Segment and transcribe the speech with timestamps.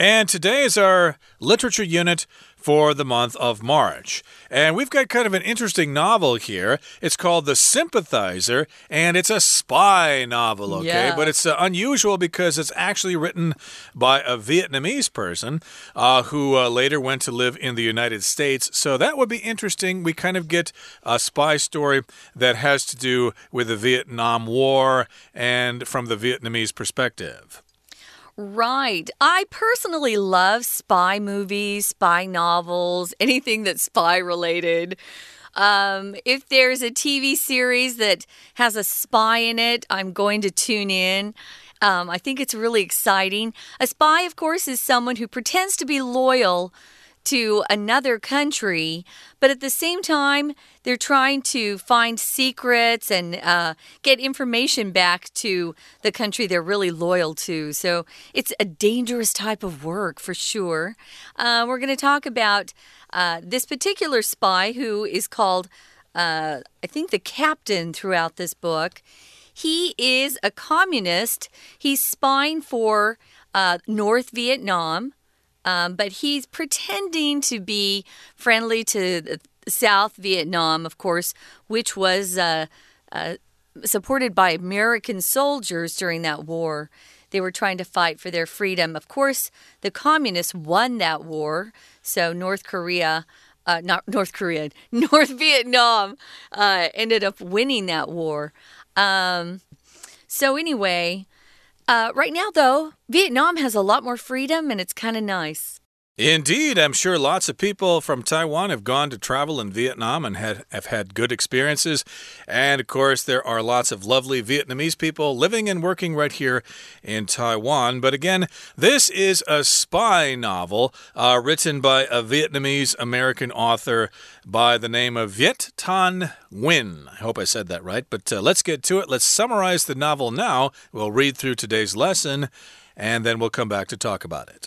[0.00, 2.24] And today is our literature unit
[2.56, 4.22] for the month of March.
[4.48, 6.78] And we've got kind of an interesting novel here.
[7.00, 10.86] It's called The Sympathizer, and it's a spy novel, okay?
[10.86, 11.16] Yeah.
[11.16, 13.54] But it's uh, unusual because it's actually written
[13.92, 15.62] by a Vietnamese person
[15.96, 18.70] uh, who uh, later went to live in the United States.
[18.76, 20.04] So that would be interesting.
[20.04, 20.70] We kind of get
[21.02, 22.02] a spy story
[22.36, 27.62] that has to do with the Vietnam War and from the Vietnamese perspective.
[28.40, 29.10] Right.
[29.20, 34.96] I personally love spy movies, spy novels, anything that's spy related.
[35.56, 40.52] Um, if there's a TV series that has a spy in it, I'm going to
[40.52, 41.34] tune in.
[41.82, 43.54] Um, I think it's really exciting.
[43.80, 46.72] A spy, of course, is someone who pretends to be loyal
[47.28, 49.04] to another country,
[49.40, 55.32] but at the same time, they're trying to find secrets and uh, get information back
[55.34, 57.72] to the country they're really loyal to.
[57.72, 60.96] So it's a dangerous type of work for sure.
[61.36, 62.72] Uh, we're going to talk about
[63.12, 65.68] uh, this particular spy who is called,
[66.14, 69.02] uh, I think, the captain throughout this book.
[69.52, 71.48] He is a communist.
[71.78, 73.18] He's spying for
[73.52, 75.12] uh, North Vietnam.
[75.64, 81.34] Um, but he's pretending to be friendly to South Vietnam, of course,
[81.66, 82.66] which was uh,
[83.12, 83.34] uh,
[83.84, 86.90] supported by American soldiers during that war.
[87.30, 88.96] They were trying to fight for their freedom.
[88.96, 89.50] Of course,
[89.82, 91.72] the communists won that war,
[92.02, 93.26] so North Korea.
[93.66, 96.16] Uh, not North Korea, North Vietnam
[96.52, 98.54] uh, ended up winning that war.
[98.96, 99.60] Um,
[100.26, 101.26] so, anyway,
[101.88, 105.80] uh, right now, though, Vietnam has a lot more freedom and it's kind of nice.
[106.18, 110.36] Indeed, I'm sure lots of people from Taiwan have gone to travel in Vietnam and
[110.36, 112.04] had, have had good experiences.
[112.48, 116.64] And of course, there are lots of lovely Vietnamese people living and working right here
[117.04, 118.00] in Taiwan.
[118.00, 124.10] But again, this is a spy novel uh, written by a Vietnamese American author
[124.44, 127.06] by the name of Viet Thanh Nguyen.
[127.12, 128.06] I hope I said that right.
[128.10, 129.08] But uh, let's get to it.
[129.08, 130.72] Let's summarize the novel now.
[130.90, 132.48] We'll read through today's lesson
[132.96, 134.66] and then we'll come back to talk about it.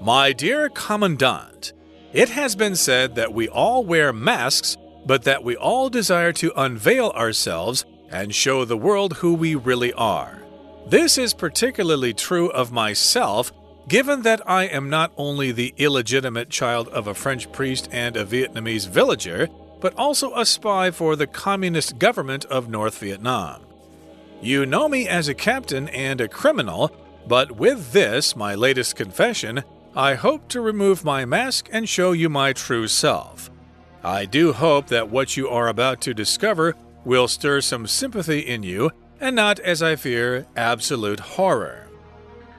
[0.00, 1.72] My dear Commandant,
[2.12, 6.52] it has been said that we all wear masks, but that we all desire to
[6.56, 10.40] unveil ourselves and show the world who we really are.
[10.86, 13.50] This is particularly true of myself,
[13.88, 18.24] given that I am not only the illegitimate child of a French priest and a
[18.24, 19.48] Vietnamese villager,
[19.80, 23.62] but also a spy for the communist government of North Vietnam.
[24.40, 26.92] You know me as a captain and a criminal,
[27.26, 29.64] but with this, my latest confession,
[29.98, 33.50] I hope to remove my mask and show you my true self.
[34.04, 38.62] I do hope that what you are about to discover will stir some sympathy in
[38.62, 41.88] you and not, as I fear, absolute horror.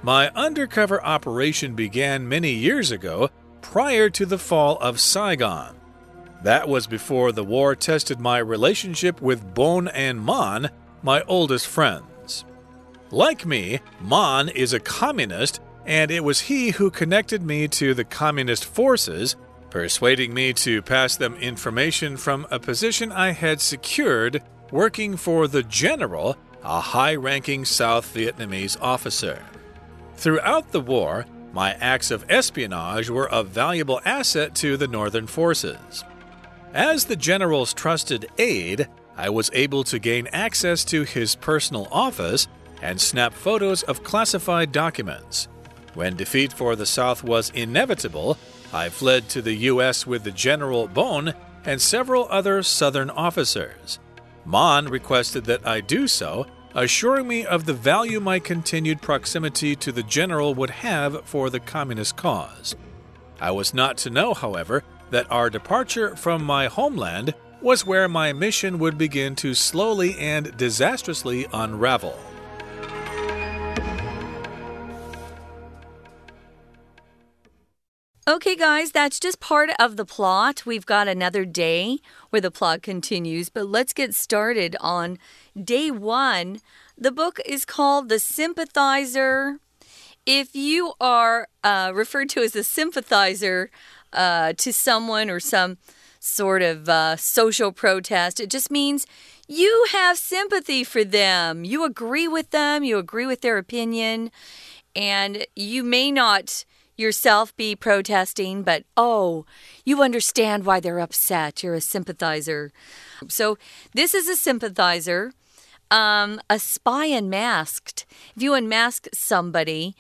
[0.04, 3.30] My undercover operation began many years ago,
[3.62, 5.78] prior to the fall of Saigon.
[6.44, 10.70] That was before the war tested my relationship with Bon and Mon,
[11.02, 12.44] my oldest friends.
[13.12, 18.04] Like me, Mon is a communist and it was he who connected me to the
[18.04, 19.36] communist forces,
[19.72, 25.64] persuading me to pass them information from a position I had secured working for the
[25.64, 29.44] general, a high ranking South Vietnamese officer.
[30.14, 36.04] Throughout the war, my acts of espionage were a valuable asset to the Northern forces.
[36.72, 42.48] As the general's trusted aide, I was able to gain access to his personal office
[42.80, 45.48] and snap photos of classified documents.
[46.00, 48.38] When defeat for the South was inevitable,
[48.72, 50.08] I fled to the U.S.
[50.08, 51.34] with the General Bon
[51.66, 54.00] and several other Southern officers.
[54.46, 59.92] Mon requested that I do so, assuring me of the value my continued proximity to
[59.92, 62.78] the General would have for the Communist cause.
[63.42, 68.32] I was not to know, however, that our departure from my homeland was where my
[68.32, 72.18] mission would begin to slowly and disastrously unravel.
[78.30, 80.64] Okay, guys, that's just part of the plot.
[80.64, 81.98] We've got another day
[82.30, 85.18] where the plot continues, but let's get started on
[85.60, 86.60] day one.
[86.96, 89.58] The book is called The Sympathizer.
[90.28, 93.72] If you are uh, referred to as a sympathizer
[94.14, 95.80] uh, to someone or some
[96.20, 99.08] sort of uh, social protest, it just means
[99.48, 101.66] you have sympathy for them.
[101.66, 104.30] You agree with them, you agree with their opinion,
[104.96, 106.64] and you may not
[107.00, 109.46] yourself be protesting, but oh,
[109.86, 111.64] you understand why they're upset.
[111.64, 112.72] You're a sympathizer.
[113.28, 113.58] So,
[113.94, 115.32] this is a sympathizer.
[115.92, 118.06] Um, a spy unmasked.
[118.36, 119.96] If you unmask somebody,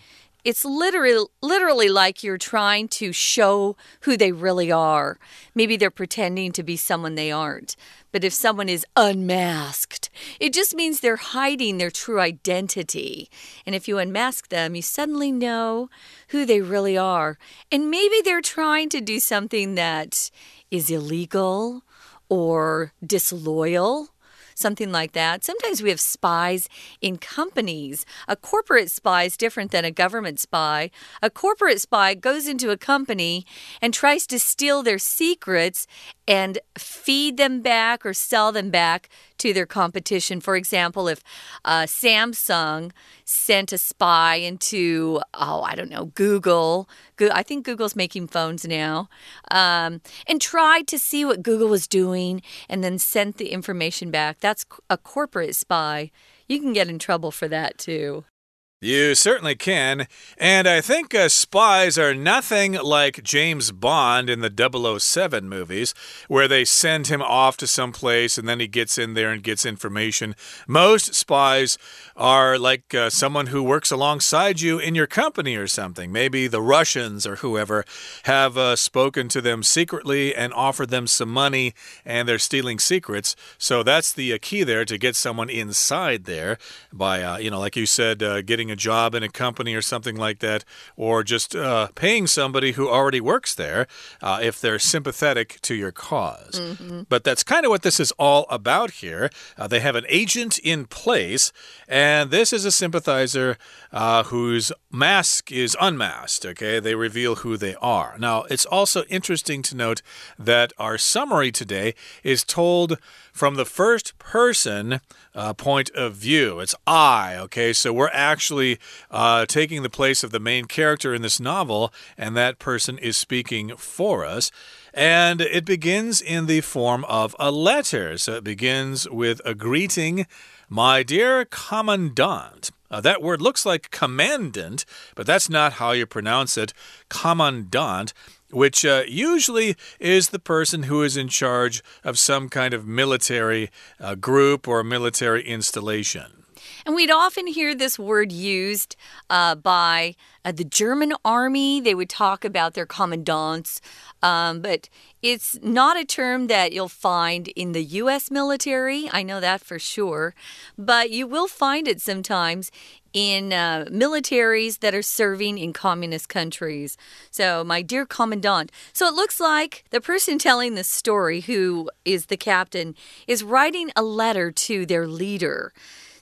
[0.49, 5.19] it's literally literally like you're trying to show who they really are.
[5.53, 7.75] Maybe they're pretending to be someone they aren't.
[8.11, 10.09] But if someone is unmasked,
[10.39, 13.29] it just means they're hiding their true identity.
[13.63, 15.91] And if you unmask them, you suddenly know
[16.29, 17.37] who they really are.
[17.71, 20.31] And maybe they're trying to do something that
[20.71, 21.83] is illegal
[22.27, 24.09] or disloyal
[24.59, 25.43] something like that.
[25.43, 26.69] Sometimes we have spies
[27.01, 28.05] in companies.
[28.27, 30.91] A corporate spy is different than a government spy.
[31.21, 33.45] A corporate spy goes into a company
[33.81, 35.87] and tries to steal their secrets
[36.27, 39.09] and feed them back or sell them back
[39.39, 40.39] to their competition.
[40.41, 41.23] For example, if
[41.65, 42.91] uh, Samsung
[43.25, 46.89] sent a spy into, oh, I don't know, Google,
[47.19, 49.09] I think Google's making phones now,
[49.51, 54.39] um, and tried to see what Google was doing and then sent the information back,
[54.39, 56.11] that's a corporate spy.
[56.47, 58.25] You can get in trouble for that too.
[58.81, 60.07] You certainly can.
[60.37, 65.93] And I think uh, spies are nothing like James Bond in the 007 movies,
[66.29, 69.43] where they send him off to some place and then he gets in there and
[69.43, 70.33] gets information.
[70.65, 71.77] Most spies
[72.15, 76.09] are like uh, someone who works alongside you in your company or something.
[76.09, 77.83] Maybe the Russians or whoever
[78.23, 81.73] have uh, spoken to them secretly and offered them some money
[82.05, 83.35] and they're stealing secrets.
[83.57, 86.57] So that's the uh, key there to get someone inside there
[86.93, 89.75] by, uh, you know, like you said, uh, getting getting a job in a company
[89.75, 90.63] or something like that,
[90.95, 93.87] or just uh, paying somebody who already works there
[94.21, 97.05] uh, if they're sympathetic to your because mm -hmm.
[97.09, 99.29] But that's kind of what this is all about here.
[99.57, 101.51] Uh, they have an agent in place,
[101.87, 103.57] and this is a sympathizer
[103.91, 106.45] uh, whose mask is unmasked.
[106.51, 108.17] Okay, they reveal who they are.
[108.17, 110.01] Now, it's also interesting to note
[110.45, 111.93] that our summary today
[112.23, 112.97] is told
[113.39, 114.99] from the first person
[115.33, 116.59] uh, point of view.
[116.59, 117.73] It's I, okay?
[117.73, 118.58] So we're actually
[119.11, 123.17] uh, taking the place of the main character in this novel, and that person is
[123.17, 124.51] speaking for us.
[124.93, 128.17] And it begins in the form of a letter.
[128.17, 130.25] So it begins with a greeting
[130.67, 132.71] My dear Commandant.
[132.91, 134.83] Uh, that word looks like commandant,
[135.13, 136.73] but that's not how you pronounce it.
[137.07, 138.13] Commandant
[138.51, 143.69] which uh, usually is the person who is in charge of some kind of military
[143.99, 146.43] uh, group or military installation.
[146.85, 148.95] And we'd often hear this word used
[149.29, 150.15] uh, by
[150.45, 151.81] uh, the German army.
[151.81, 153.81] They would talk about their commandants,
[154.23, 154.89] um, but
[155.21, 158.31] it's not a term that you'll find in the U.S.
[158.31, 159.09] military.
[159.11, 160.33] I know that for sure.
[160.77, 162.71] But you will find it sometimes
[163.11, 166.95] in uh, militaries that are serving in communist countries.
[167.31, 168.71] So, my dear commandant.
[168.93, 172.95] So, it looks like the person telling the story, who is the captain,
[173.27, 175.73] is writing a letter to their leader.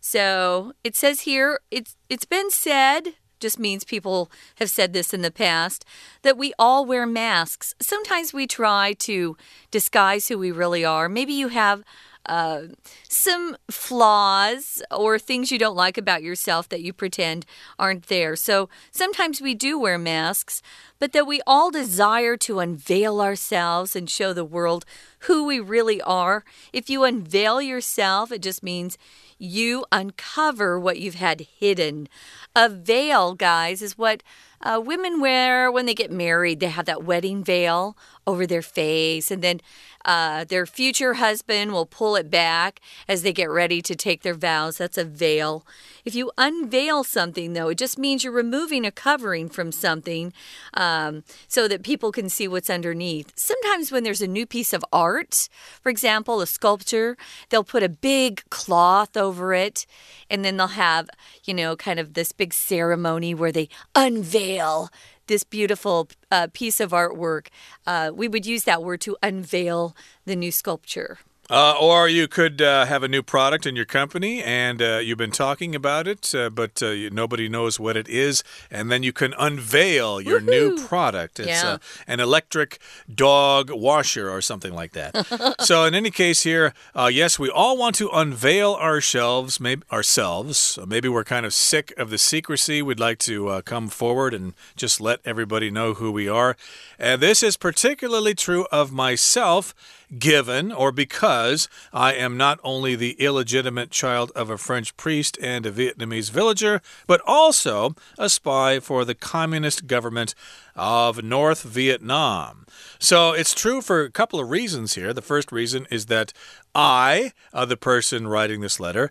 [0.10, 5.22] So, it says here, it's, it's been said just means people have said this in
[5.22, 5.84] the past
[6.22, 7.76] that we all wear masks.
[7.82, 9.36] Sometimes we try to
[9.70, 11.10] disguise who we really are.
[11.10, 11.84] Maybe you have
[12.26, 12.62] uh,
[13.10, 17.46] some flaws or things you don't like about yourself that you pretend
[17.78, 18.38] aren't there.
[18.38, 20.62] So sometimes we do wear masks,
[21.00, 24.86] but that we all desire to unveil ourselves and show the world
[25.22, 26.44] who we really are.
[26.74, 28.98] If you unveil yourself, it just means
[29.40, 32.08] you uncover what you've had hidden.
[32.56, 34.24] A veil, guys, is what
[34.62, 36.60] uh, women wear when they get married.
[36.60, 37.96] They have that wedding veil
[38.26, 39.62] over their face, and then
[40.04, 44.34] uh, their future husband will pull it back as they get ready to take their
[44.34, 44.78] vows.
[44.78, 45.66] That's a veil.
[46.04, 50.34] If you unveil something, though, it just means you're removing a covering from something
[50.88, 53.32] um, so that people can see what's underneath.
[53.36, 55.50] Sometimes, when there's a new piece of art,
[55.82, 57.18] for example, a sculpture,
[57.50, 59.86] they'll put a big cloth over it,
[60.30, 61.10] and then they'll have,
[61.44, 64.90] you know, kind of this big ceremony where they unveil
[65.28, 67.48] this beautiful uh, piece of artwork.
[67.86, 71.20] Uh, we would use that word to unveil the new sculpture.
[71.50, 75.18] Uh, or you could uh, have a new product in your company and uh, you've
[75.18, 78.44] been talking about it, uh, but uh, nobody knows what it is.
[78.70, 81.40] And then you can unveil your new product.
[81.40, 81.68] It's yeah.
[81.68, 82.80] Uh, an electric
[83.14, 85.56] dog washer or something like that.
[85.62, 90.78] so, in any case, here, yes, we all want to unveil ourselves, maybe ourselves.
[90.86, 92.82] Maybe we're kind of sick of the secrecy.
[92.82, 96.58] We'd like to come forward and just let everybody know who we are.
[97.00, 99.74] And this is particularly true of myself,
[100.18, 105.66] given or because I am not only the illegitimate child of a French priest and
[105.66, 110.34] a Vietnamese villager, but also a spy for the communist government
[110.76, 112.66] of North Vietnam.
[113.00, 115.14] So it's true for a couple of reasons here.
[115.14, 116.34] The first reason is that
[116.74, 119.10] I, uh, the person writing this letter,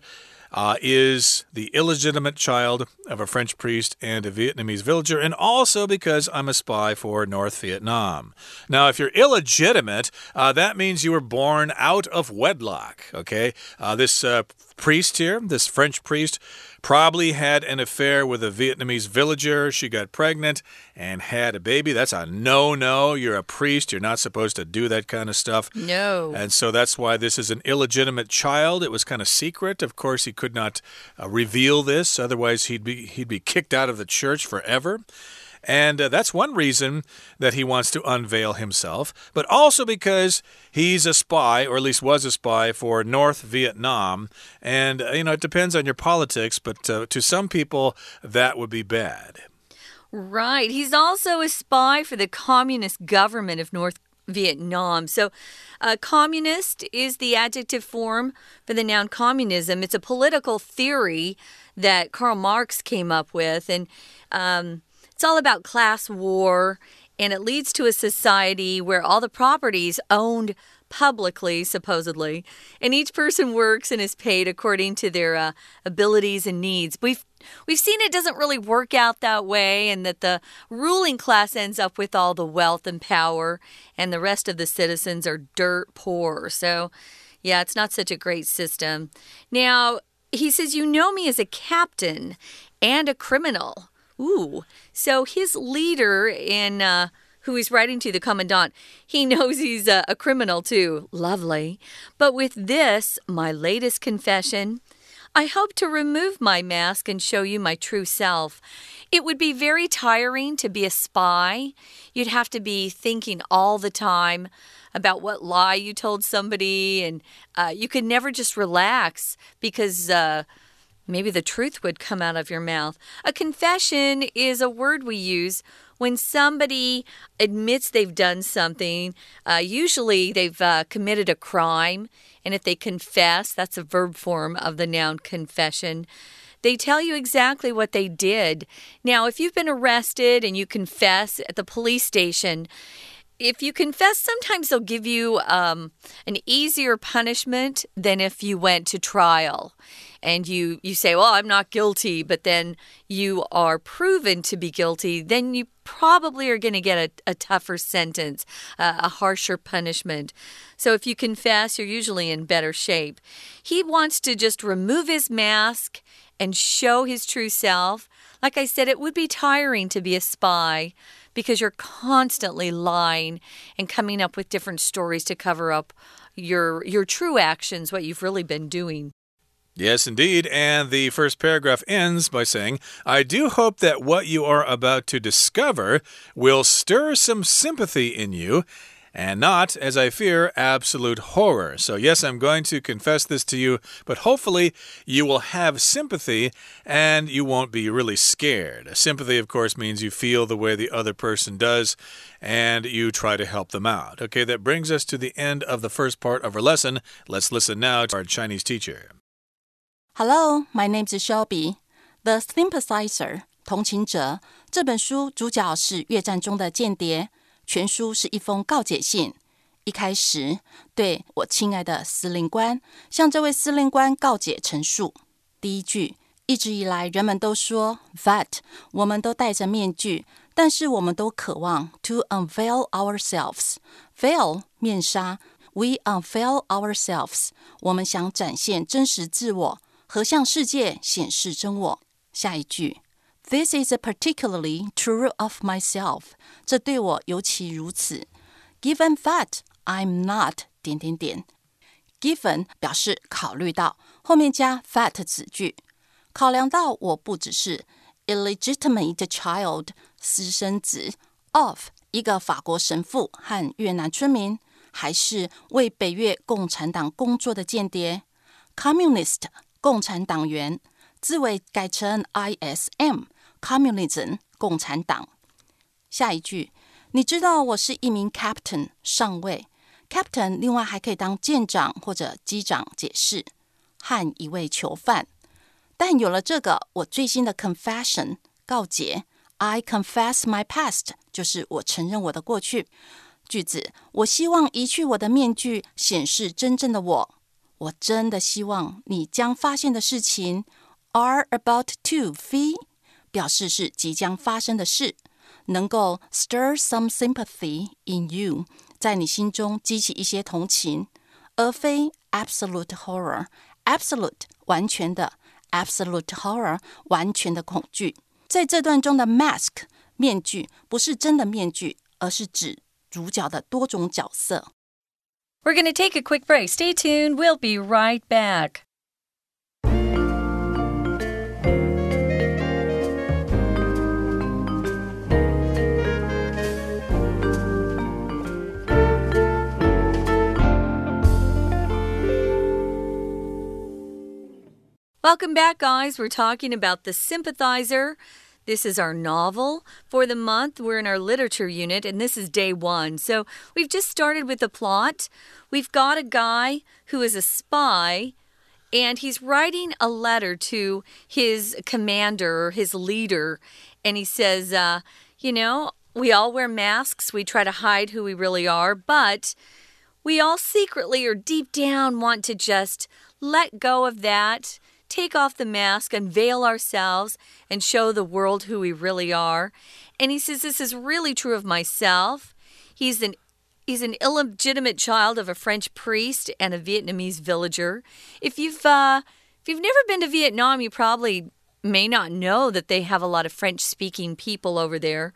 [0.51, 5.87] uh, is the illegitimate child of a French priest and a Vietnamese villager, and also
[5.87, 8.33] because I'm a spy for North Vietnam.
[8.69, 13.53] Now, if you're illegitimate, uh, that means you were born out of wedlock, okay?
[13.79, 14.43] Uh, this uh,
[14.77, 16.39] priest here, this French priest,
[16.81, 19.71] probably had an affair with a Vietnamese villager.
[19.71, 20.61] She got pregnant
[20.95, 21.91] and had a baby.
[21.91, 23.13] That's a no no.
[23.13, 23.91] You're a priest.
[23.91, 25.69] You're not supposed to do that kind of stuff.
[25.75, 26.33] No.
[26.35, 28.83] And so that's why this is an illegitimate child.
[28.83, 29.81] It was kind of secret.
[29.81, 30.81] Of course, he could not
[31.21, 35.01] uh, reveal this, otherwise, he'd be, he'd be kicked out of the church forever.
[35.63, 37.03] And uh, that's one reason
[37.39, 42.01] that he wants to unveil himself, but also because he's a spy, or at least
[42.01, 44.29] was a spy, for North Vietnam.
[44.61, 48.57] And, uh, you know, it depends on your politics, but uh, to some people, that
[48.57, 49.39] would be bad.
[50.11, 50.71] Right.
[50.71, 55.07] He's also a spy for the communist government of North Vietnam.
[55.07, 55.31] So,
[55.79, 58.33] uh, communist is the adjective form
[58.65, 59.83] for the noun communism.
[59.83, 61.37] It's a political theory
[61.75, 63.69] that Karl Marx came up with.
[63.69, 63.87] And,
[64.31, 64.81] um,
[65.17, 66.77] it's all about class war,
[67.17, 70.53] and it leads to a society where all the properties owned
[70.89, 72.45] publicly, supposedly,
[72.79, 76.99] and each person works and is paid according to their uh, abilities and needs.
[77.01, 77.25] We've
[77.65, 81.79] we've seen it doesn't really work out that way, and that the ruling class ends
[81.79, 83.59] up with all the wealth and power,
[83.97, 86.47] and the rest of the citizens are dirt poor.
[86.51, 86.91] So,
[87.41, 89.09] yeah, it's not such a great system.
[89.49, 89.99] Now.
[90.33, 92.35] He says, You know me as a captain
[92.81, 93.89] and a criminal.
[94.19, 94.63] Ooh.
[94.93, 96.81] So his leader in.
[96.81, 97.09] Uh,
[97.41, 98.73] who he's writing to, the commandant,
[99.05, 101.07] he knows he's a, a, criminal too.
[101.13, 101.79] Lovely.
[102.17, 104.81] But with this, my latest confession,
[105.33, 108.59] I hope to remove my mask and show you my true self.
[109.11, 111.73] It would be very tiring to be a spy.
[112.13, 114.49] You'd have to be thinking all the time
[114.93, 117.21] about what lie you told somebody, and
[117.55, 120.09] uh, you could never just relax because.
[120.09, 120.43] Uh,
[121.07, 122.97] Maybe the truth would come out of your mouth.
[123.23, 125.63] A confession is a word we use
[125.97, 127.05] when somebody
[127.39, 129.15] admits they've done something.
[129.45, 132.09] Uh, usually they've uh, committed a crime,
[132.43, 136.05] and if they confess, that's a verb form of the noun confession.
[136.61, 138.67] They tell you exactly what they did.
[139.03, 142.67] Now, if you've been arrested and you confess at the police station,
[143.39, 145.91] if you confess, sometimes they'll give you um,
[146.25, 149.73] an easier punishment than if you went to trial
[150.23, 152.75] and you you say, "Well, I'm not guilty," but then
[153.07, 157.33] you are proven to be guilty, then you probably are going to get a, a,
[157.33, 158.45] tougher sentence,
[158.77, 160.33] uh, a harsher punishment.
[160.75, 163.21] So if you confess, you're usually in better shape.
[163.63, 166.01] He wants to just remove his mask
[166.39, 168.09] and show his true self.
[168.43, 170.93] Like I said, it would be tiring to be a spy
[171.37, 173.39] because you're constantly lying
[173.77, 175.93] and coming up with different stories to cover up
[176.33, 179.11] your your true actions, what you've really been doing.
[179.75, 180.47] Yes, indeed.
[180.47, 185.05] And the first paragraph ends by saying, I do hope that what you are about
[185.07, 186.01] to discover
[186.33, 188.63] will stir some sympathy in you
[189.14, 191.76] and not, as I fear, absolute horror.
[191.76, 194.72] So, yes, I'm going to confess this to you, but hopefully
[195.04, 196.50] you will have sympathy
[196.86, 198.96] and you won't be really scared.
[198.96, 201.94] Sympathy, of course, means you feel the way the other person does
[202.40, 204.22] and you try to help them out.
[204.22, 207.00] Okay, that brings us to the end of the first part of our lesson.
[207.28, 209.10] Let's listen now to our Chinese teacher.
[210.16, 211.76] Hello, my name is Shelby.
[212.24, 217.30] The Sympathizer 同情者这本书主角是越战中的间谍，
[217.67, 219.33] 全书是一封告解信。
[219.83, 220.59] 一开始，
[220.95, 225.13] 对我亲爱的司令官，向这位司令官告解陈述。
[225.59, 228.47] 第一句，一直以来人们都说 that
[228.93, 233.75] 我们都戴着面具，但是我们都渴望 to unveil ourselves。
[234.17, 235.39] veil 面纱
[235.73, 237.49] ，we unveil ourselves。
[237.81, 239.81] 我们想展现真实自我。
[240.09, 241.99] 和向世界显示真我。
[242.31, 243.01] 下一句
[243.48, 246.32] ，This is particularly true of myself。
[246.64, 248.26] 这对我尤其如此。
[248.80, 251.44] Given that I'm not 点点点，
[252.20, 255.76] Given 表示考虑到，后面加 that 子句，
[256.32, 257.84] 考量到我不只是
[258.26, 259.88] illegitimate child
[260.20, 261.12] 私生子
[261.52, 264.58] of 一个法国神父和越南村民，
[264.90, 268.22] 还是为北越共产党工作的间谍
[268.76, 269.42] communist。
[269.80, 270.78] 共产党员，
[271.20, 272.24] 字尾改成
[273.61, 275.29] Communism，共产党。
[276.09, 276.71] 下一句，
[277.11, 279.67] 你知道我是一名 Captain 上尉
[280.09, 283.45] Captain 另外还可以当舰长或者机长解释，
[283.99, 285.27] 和一位囚犯。
[285.97, 289.25] 但有了这个，我最新的 confession 告解
[289.57, 292.87] ，I confess my past，就是我承认我的过去。
[293.49, 297.35] 句子，我希望移去我的面具，显示真正的我。
[297.79, 300.65] 我真的希望你将发现的事情
[301.11, 302.86] are about to be，
[303.36, 305.14] 表示是即将发生的事，
[305.66, 308.64] 能够 stir some sympathy in you，
[308.98, 311.06] 在你心中激起一些同情，
[311.56, 315.34] 而非 absolute horror。absolute 完全的。
[315.72, 318.14] Absolute horror，完全的恐惧。
[318.46, 319.84] 在这段中的 mask
[320.16, 324.74] 面具不是真的面具，而是指主角的多种角色。
[325.62, 326.68] We're going to take a quick break.
[326.68, 327.36] Stay tuned.
[327.36, 328.82] We'll be right back.
[345.29, 346.17] Welcome back, guys.
[346.17, 348.15] We're talking about The Sympathizer.
[348.65, 350.79] This is our novel for the month.
[350.79, 353.17] We're in our literature unit, and this is day one.
[353.17, 355.27] So we've just started with the plot.
[355.69, 358.35] We've got a guy who is a spy,
[358.93, 363.59] and he's writing a letter to his commander, or his leader,
[364.05, 365.01] and he says, uh,
[365.39, 369.55] You know, we all wear masks, we try to hide who we really are, but
[370.23, 373.09] we all secretly or deep down want to just
[373.41, 377.37] let go of that take off the mask, unveil ourselves,
[377.69, 379.71] and show the world who we really are.
[380.19, 382.55] And he says this is really true of myself.
[382.93, 383.35] He's an
[383.87, 388.03] He's an illegitimate child of a French priest and a Vietnamese villager.
[388.41, 389.21] If you've uh,
[389.61, 393.27] if you've never been to Vietnam, you probably may not know that they have a
[393.27, 395.31] lot of French speaking people over there.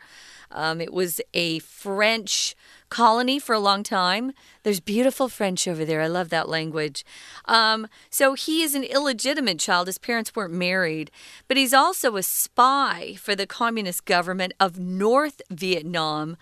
[0.50, 2.54] Um, it was a French
[2.92, 4.32] colony for a long time.
[4.64, 6.02] There's beautiful French over there.
[6.02, 7.06] I love that language.
[7.46, 9.86] Um, so he is an illegitimate child.
[9.86, 11.10] His parents weren't married,
[11.48, 16.36] but he's also a spy for the communist government of North Vietnam.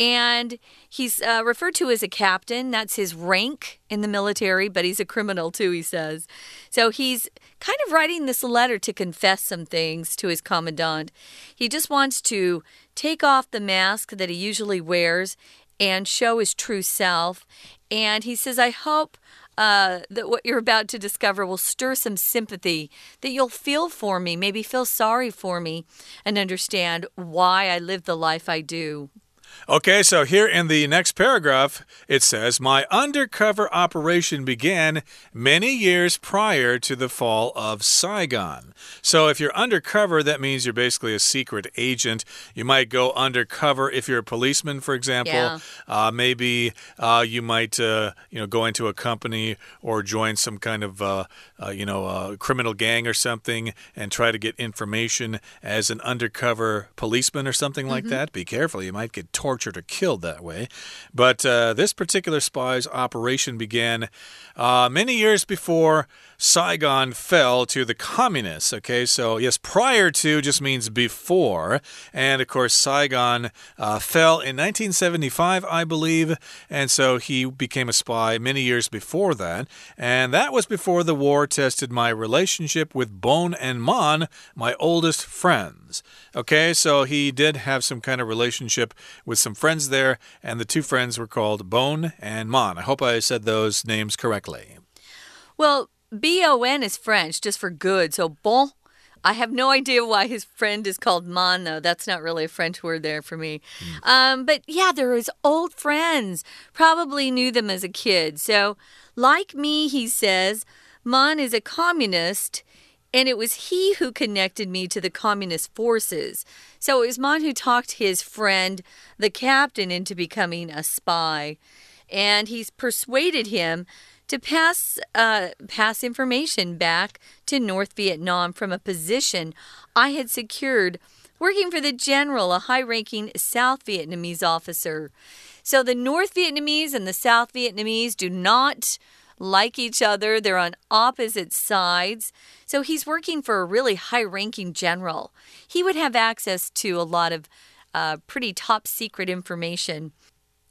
[0.00, 2.72] And he's uh, referred to as a captain.
[2.72, 6.26] That's his rank in the military, but he's a criminal too, he says.
[6.68, 7.28] So he's
[7.60, 11.12] kind of writing this letter to confess some things to his commandant.
[11.54, 12.62] He just wants to
[12.94, 15.36] take off the mask that he usually wears
[15.78, 17.46] and show his true self.
[17.90, 19.16] And he says, I hope
[19.58, 24.20] uh, that what you're about to discover will stir some sympathy, that you'll feel for
[24.20, 25.84] me, maybe feel sorry for me,
[26.24, 29.08] and understand why I live the life I do.
[29.68, 35.02] Okay, so here in the next paragraph, it says My undercover operation began
[35.34, 38.74] many years prior to the fall of Saigon.
[39.02, 42.24] So if you're undercover, that means you're basically a secret agent.
[42.54, 45.34] You might go undercover if you're a policeman, for example.
[45.34, 45.58] Yeah.
[45.88, 50.58] Uh, maybe uh, you might, uh, you know, go into a company or join some
[50.58, 51.24] kind of, uh,
[51.60, 56.86] uh, you know, criminal gang or something and try to get information as an undercover
[56.94, 58.16] policeman or something like mm -hmm.
[58.16, 58.32] that.
[58.32, 60.66] Be careful, you might get tortured tortured or killed that way.
[61.14, 64.08] But uh, this particular spy's operation began
[64.56, 68.72] uh, many years before Saigon fell to the communists.
[68.72, 71.80] Okay, so yes, prior to just means before.
[72.12, 76.36] And of course, Saigon uh, fell in 1975, I believe.
[76.68, 79.68] And so he became a spy many years before that.
[79.96, 85.24] And that was before the war tested my relationship with Bone and Mon, my oldest
[85.24, 86.02] friends.
[86.34, 88.92] Okay, so he did have some kind of relationship
[89.26, 90.18] with some friends there.
[90.42, 92.78] And the two friends were called Bone and Mon.
[92.78, 94.78] I hope I said those names correctly.
[95.58, 98.14] Well, B O N is French, just for good.
[98.14, 98.70] So bon.
[99.24, 101.80] I have no idea why his friend is called Mon, though.
[101.80, 103.60] That's not really a French word there for me.
[103.80, 104.08] Mm.
[104.08, 106.44] Um, but yeah, they're his old friends.
[106.72, 108.38] Probably knew them as a kid.
[108.38, 108.76] So,
[109.16, 110.64] like me, he says,
[111.02, 112.62] Mon is a communist.
[113.16, 116.44] And it was he who connected me to the communist forces.
[116.78, 118.82] So it was Mon who talked his friend,
[119.16, 121.56] the captain, into becoming a spy.
[122.12, 123.86] And he's persuaded him
[124.28, 129.54] to pass uh, pass information back to North Vietnam from a position
[129.94, 130.98] I had secured
[131.38, 135.10] working for the general, a high-ranking South Vietnamese officer.
[135.62, 138.98] So the North Vietnamese and the South Vietnamese do not
[139.38, 140.40] like each other.
[140.40, 142.32] They're on opposite sides.
[142.64, 145.32] So he's working for a really high ranking general.
[145.66, 147.48] He would have access to a lot of
[147.94, 150.12] uh, pretty top secret information.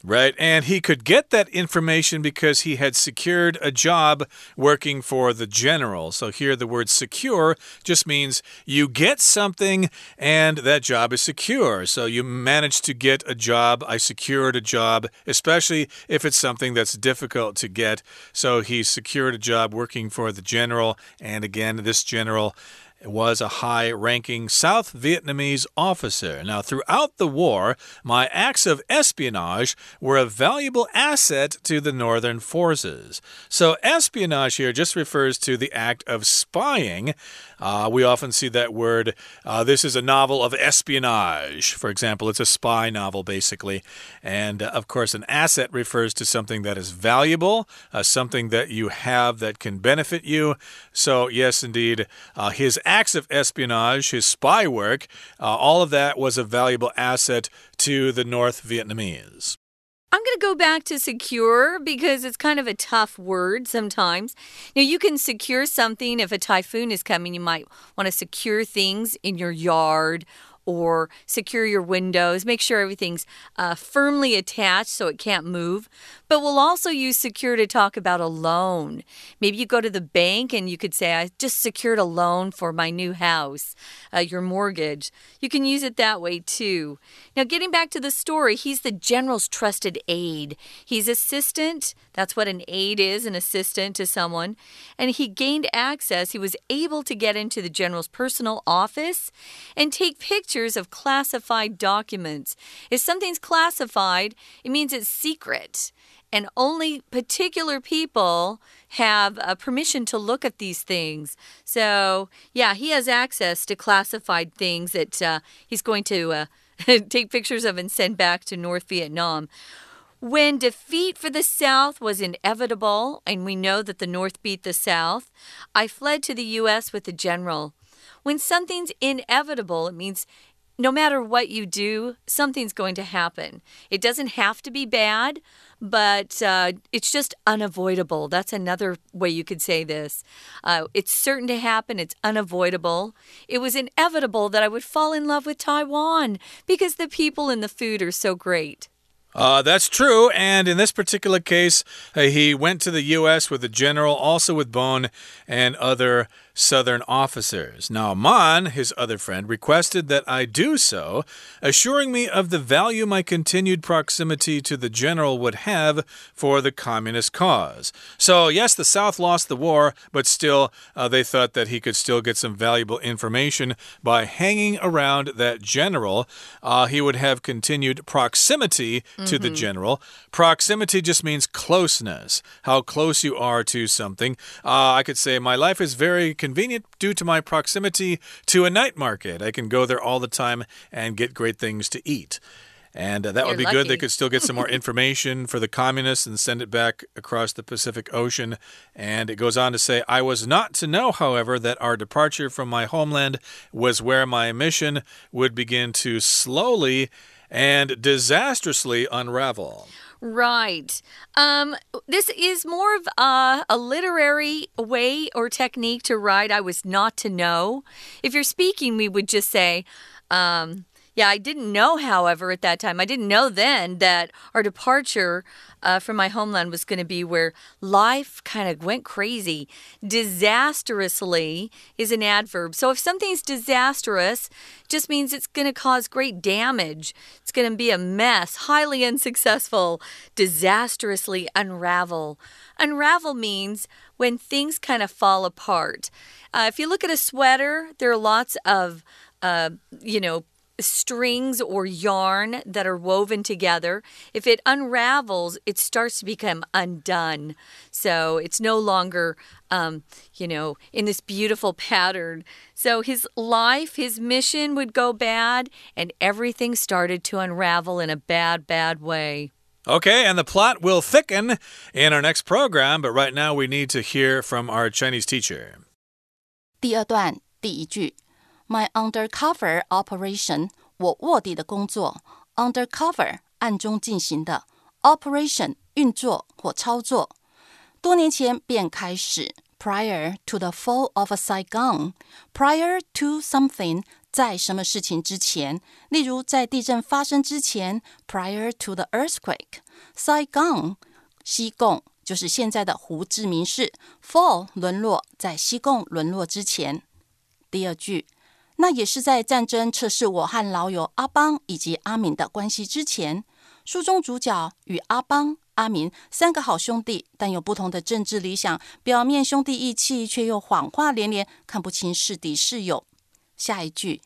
[0.04, 5.32] Right, and he could get that information because he had secured a job working for
[5.32, 6.12] the general.
[6.12, 11.86] So here the word secure just means you get something and that job is secure.
[11.86, 13.82] So you managed to get a job.
[13.88, 18.02] I secured a job, especially if it's something that's difficult to get.
[18.32, 20.98] So he secured a job working for the general.
[21.20, 22.54] And again, this general
[23.04, 26.42] was a high ranking South Vietnamese officer.
[26.42, 32.40] Now, throughout the war, my acts of espionage were a valuable asset to the Northern
[32.40, 33.20] forces.
[33.48, 37.14] So, espionage here just refers to the act of spying.
[37.58, 39.14] Uh, we often see that word.
[39.44, 41.72] Uh, this is a novel of espionage.
[41.72, 43.82] For example, it's a spy novel, basically.
[44.22, 48.70] And uh, of course, an asset refers to something that is valuable, uh, something that
[48.70, 50.56] you have that can benefit you.
[50.92, 55.06] So, yes, indeed, uh, his acts of espionage, his spy work,
[55.38, 59.56] uh, all of that was a valuable asset to the North Vietnamese.
[60.12, 64.34] I'm going to go back to secure because it's kind of a tough word sometimes.
[64.74, 67.34] Now, you can secure something if a typhoon is coming.
[67.34, 67.66] You might
[67.98, 70.24] want to secure things in your yard
[70.64, 72.44] or secure your windows.
[72.44, 73.24] Make sure everything's
[73.56, 75.88] uh, firmly attached so it can't move.
[76.28, 79.04] But we'll also use secure to talk about a loan.
[79.40, 82.50] Maybe you go to the bank and you could say, I just secured a loan
[82.50, 83.76] for my new house,
[84.12, 85.12] uh, your mortgage.
[85.40, 86.98] You can use it that way too.
[87.36, 90.56] Now, getting back to the story, he's the general's trusted aide.
[90.84, 91.94] He's assistant.
[92.12, 94.56] That's what an aide is an assistant to someone.
[94.98, 96.32] And he gained access.
[96.32, 99.30] He was able to get into the general's personal office
[99.76, 102.56] and take pictures of classified documents.
[102.90, 104.34] If something's classified,
[104.64, 105.92] it means it's secret
[106.32, 108.60] and only particular people
[108.90, 111.36] have uh, permission to look at these things.
[111.64, 116.46] So, yeah, he has access to classified things that uh, he's going to uh,
[117.08, 119.48] take pictures of and send back to North Vietnam.
[120.20, 124.72] When defeat for the South was inevitable, and we know that the North beat the
[124.72, 125.30] South,
[125.74, 126.92] I fled to the U.S.
[126.92, 127.74] with the general.
[128.22, 130.26] When something's inevitable, it means
[130.78, 133.62] no matter what you do, something's going to happen.
[133.90, 135.40] It doesn't have to be bad,
[135.80, 138.28] but uh, it's just unavoidable.
[138.28, 140.22] That's another way you could say this.
[140.62, 143.14] Uh, it's certain to happen, it's unavoidable.
[143.48, 147.62] It was inevitable that I would fall in love with Taiwan because the people and
[147.62, 148.88] the food are so great.
[149.36, 150.30] Uh, that's true.
[150.30, 151.84] And in this particular case,
[152.16, 153.50] uh, he went to the U.S.
[153.50, 155.10] with the general, also with Bone
[155.46, 156.26] and other
[156.58, 157.90] Southern officers.
[157.90, 161.22] Now, Man, his other friend, requested that I do so,
[161.60, 166.72] assuring me of the value my continued proximity to the general would have for the
[166.72, 167.92] communist cause.
[168.16, 171.94] So, yes, the South lost the war, but still, uh, they thought that he could
[171.94, 176.26] still get some valuable information by hanging around that general.
[176.62, 179.04] Uh, he would have continued proximity.
[179.26, 179.54] To the mm-hmm.
[179.54, 180.02] general.
[180.32, 184.36] Proximity just means closeness, how close you are to something.
[184.64, 188.70] Uh, I could say, My life is very convenient due to my proximity to a
[188.70, 189.42] night market.
[189.42, 192.40] I can go there all the time and get great things to eat.
[192.96, 193.76] And uh, that You're would be lucky.
[193.76, 193.88] good.
[193.88, 197.52] They could still get some more information for the communists and send it back across
[197.52, 198.56] the Pacific Ocean.
[198.94, 202.48] And it goes on to say, I was not to know, however, that our departure
[202.48, 203.38] from my homeland
[203.70, 207.10] was where my mission would begin to slowly
[207.50, 209.88] and disastrously unravel.
[210.20, 211.02] Right.
[211.36, 211.76] Um,
[212.08, 216.50] this is more of a, a, literary way or technique to write.
[216.50, 217.84] I was not to know.
[218.22, 219.84] If you're speaking, we would just say,
[220.30, 224.62] um, yeah, I didn't know, however, at that time, I didn't know then that our
[224.62, 225.44] departure
[225.82, 229.66] uh, from my homeland was going to be where life kind of went crazy.
[230.06, 232.74] Disastrously is an adverb.
[232.74, 234.50] So if something's disastrous,
[234.88, 237.14] just means it's going to cause great damage.
[237.40, 240.02] It's going to be a mess, highly unsuccessful,
[240.34, 242.38] disastrously unravel.
[242.78, 246.10] Unravel means when things kind of fall apart.
[246.52, 249.02] Uh, if you look at a sweater, there are lots of,
[249.40, 249.70] uh,
[250.02, 250.44] you know,
[250.79, 254.03] strings or yarn that are woven together.
[254.33, 257.55] If it unravels, it starts to become undone.
[257.91, 259.37] So it's no longer,
[259.69, 260.03] um,
[260.35, 262.43] you know, in this beautiful pattern.
[262.73, 268.17] So his life, his mission would go bad, and everything started to unravel in a
[268.17, 269.51] bad, bad way.
[269.87, 271.57] Okay, and the plot will thicken
[271.93, 275.77] in our next program, but right now we need to hear from our Chinese teacher.
[276.79, 278.15] 第二段第一句
[278.67, 282.23] My undercover operation，我卧底的工作。
[282.55, 284.65] Undercover，暗中进行的。
[285.01, 287.29] Operation，运作或操作。
[288.01, 289.53] 多年前便开始。
[289.79, 300.97] Prior to the fall of Saigon，prior to something， 在什么事情之前，例如在地震发生之前，prior to the earthquake。Saigon，
[301.43, 303.91] 西贡就是现在的胡志明市，
[304.23, 307.01] fall 沦落，在西贡沦落之前。
[307.71, 308.27] 第二句，
[308.76, 313.44] 那也是在战争测试我和老友阿邦以及阿敏的关系之前。
[313.84, 323.04] 书中主角与阿邦、阿明三个好兄弟，但有不同的政治理想，表面兄弟义气，却又谎话连连，看不清是敌是友。
[323.56, 324.20] 下一句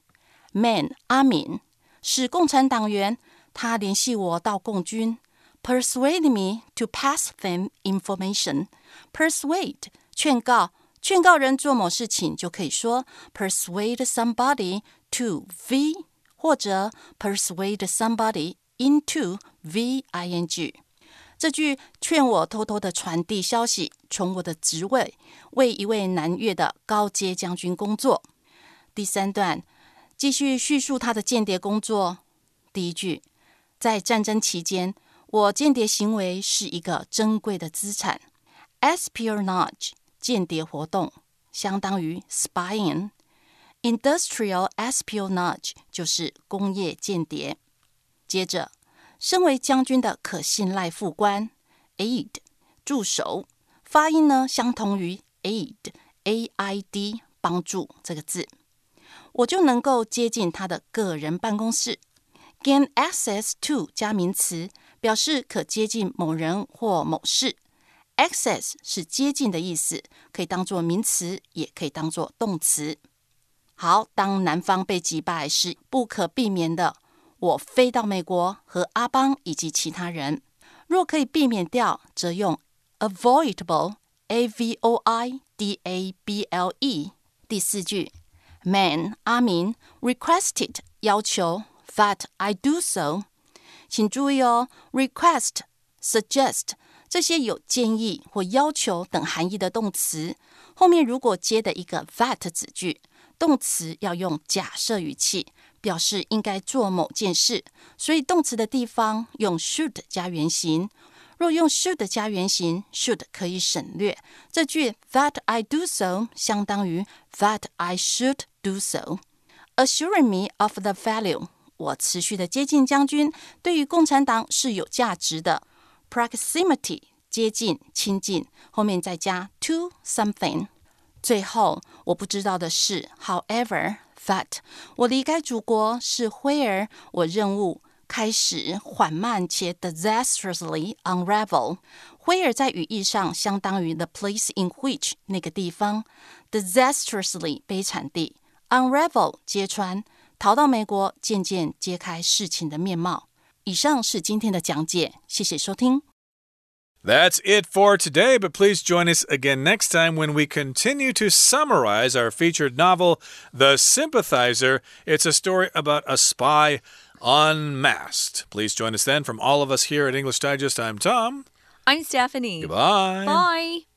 [0.53, 1.61] ，Man 阿敏
[2.01, 3.19] 是共产党员，
[3.53, 5.19] 他联系我到共军
[5.63, 8.67] ，persuade me to pass them information。
[9.13, 9.77] persuade
[10.15, 10.71] 劝告，
[11.03, 15.95] 劝告人做某事情，就可以说 persuade somebody to v，
[16.37, 20.81] 或者 persuade somebody into v i n g。
[21.39, 25.15] 这句劝我偷偷的传递消息，从我的职位
[25.53, 28.23] 为一位南越的高阶将军工作。
[28.95, 29.63] 第三段
[30.19, 32.19] 继续叙述他的间谍工作。
[32.75, 33.23] 第一句，
[33.79, 34.95] 在战争期间，
[35.29, 38.21] 我间谍行为是一个珍贵的资产。
[38.83, 41.13] Espionage 间谍活动
[41.51, 43.11] 相当于 spying。
[43.83, 47.57] Industrial espionage 就是工业间谍。
[48.29, 48.71] 接着，
[49.19, 51.51] 身为将军的可信赖副官
[51.97, 52.29] aid
[52.85, 53.47] 助手，
[53.85, 55.75] 发音呢相同于 aid
[56.25, 58.47] a i d 帮助这个字。
[59.33, 61.99] 我就能够接近他的个人办公室。
[62.63, 64.69] Gain access to 加名词，
[65.01, 67.57] 表示可接近某人或某事。
[68.20, 72.98] Access 是接近的意思，可以当做名词，也可以当做动词。
[73.76, 76.96] 好，当南方被击败是不可避免的。
[77.40, 80.42] 我飞到美国和阿邦以及其他人。
[80.88, 82.60] 若可以避免掉，则用
[83.00, 87.12] avoidable，a v o i d a b l e。
[87.48, 88.12] 第四句。
[88.64, 91.64] Man 阿明 requested 要求
[91.96, 93.26] that I do so，
[93.88, 96.72] 请注意哦，request、suggest
[97.11, 100.37] 这些有建议或要求等含义的动词，
[100.75, 103.01] 后面如果接的一个 that 子句，
[103.37, 105.49] 动词要用假设语气，
[105.81, 107.65] 表示应该做某件事，
[107.99, 110.89] 所以动词的地方用 should 加原形。
[111.37, 114.17] 若用 should 加原形，should 可以省略。
[114.53, 117.05] 这句 that I do so 相当于
[117.39, 121.49] that I should do so，assuring me of the value。
[121.77, 125.63] 我持续的接近将军，对于共产党是有价值的。
[126.11, 130.67] Proximity 接近、亲近，后面再加 to something。
[131.23, 133.97] 最后，我不知道的是，however
[134.27, 134.59] that
[134.97, 137.81] 我离开祖国是 where 我任务。
[138.13, 141.77] 开始缓慢且 disastrously unravel。
[142.25, 146.03] where 在语义上相当于 the place in which 那个地方
[146.51, 148.35] ，disastrously 悲惨地
[148.71, 150.03] ，unravel 揭穿，
[150.41, 153.29] 逃到美国，渐渐揭开事情的面貌。
[153.70, 156.02] 以上是今天的讲解，谢谢收听。
[157.04, 162.16] That's it for today, but please join us again next time when we continue to summarize
[162.16, 163.20] our featured novel,
[163.56, 164.82] The Sympathizer.
[165.06, 166.82] It's a story about a spy
[167.22, 168.50] Unmasked.
[168.50, 169.24] Please join us then.
[169.24, 171.46] From all of us here at English Digest, I'm Tom.
[171.88, 172.62] I'm Stephanie.
[172.62, 173.26] Goodbye.
[173.26, 173.89] Bye.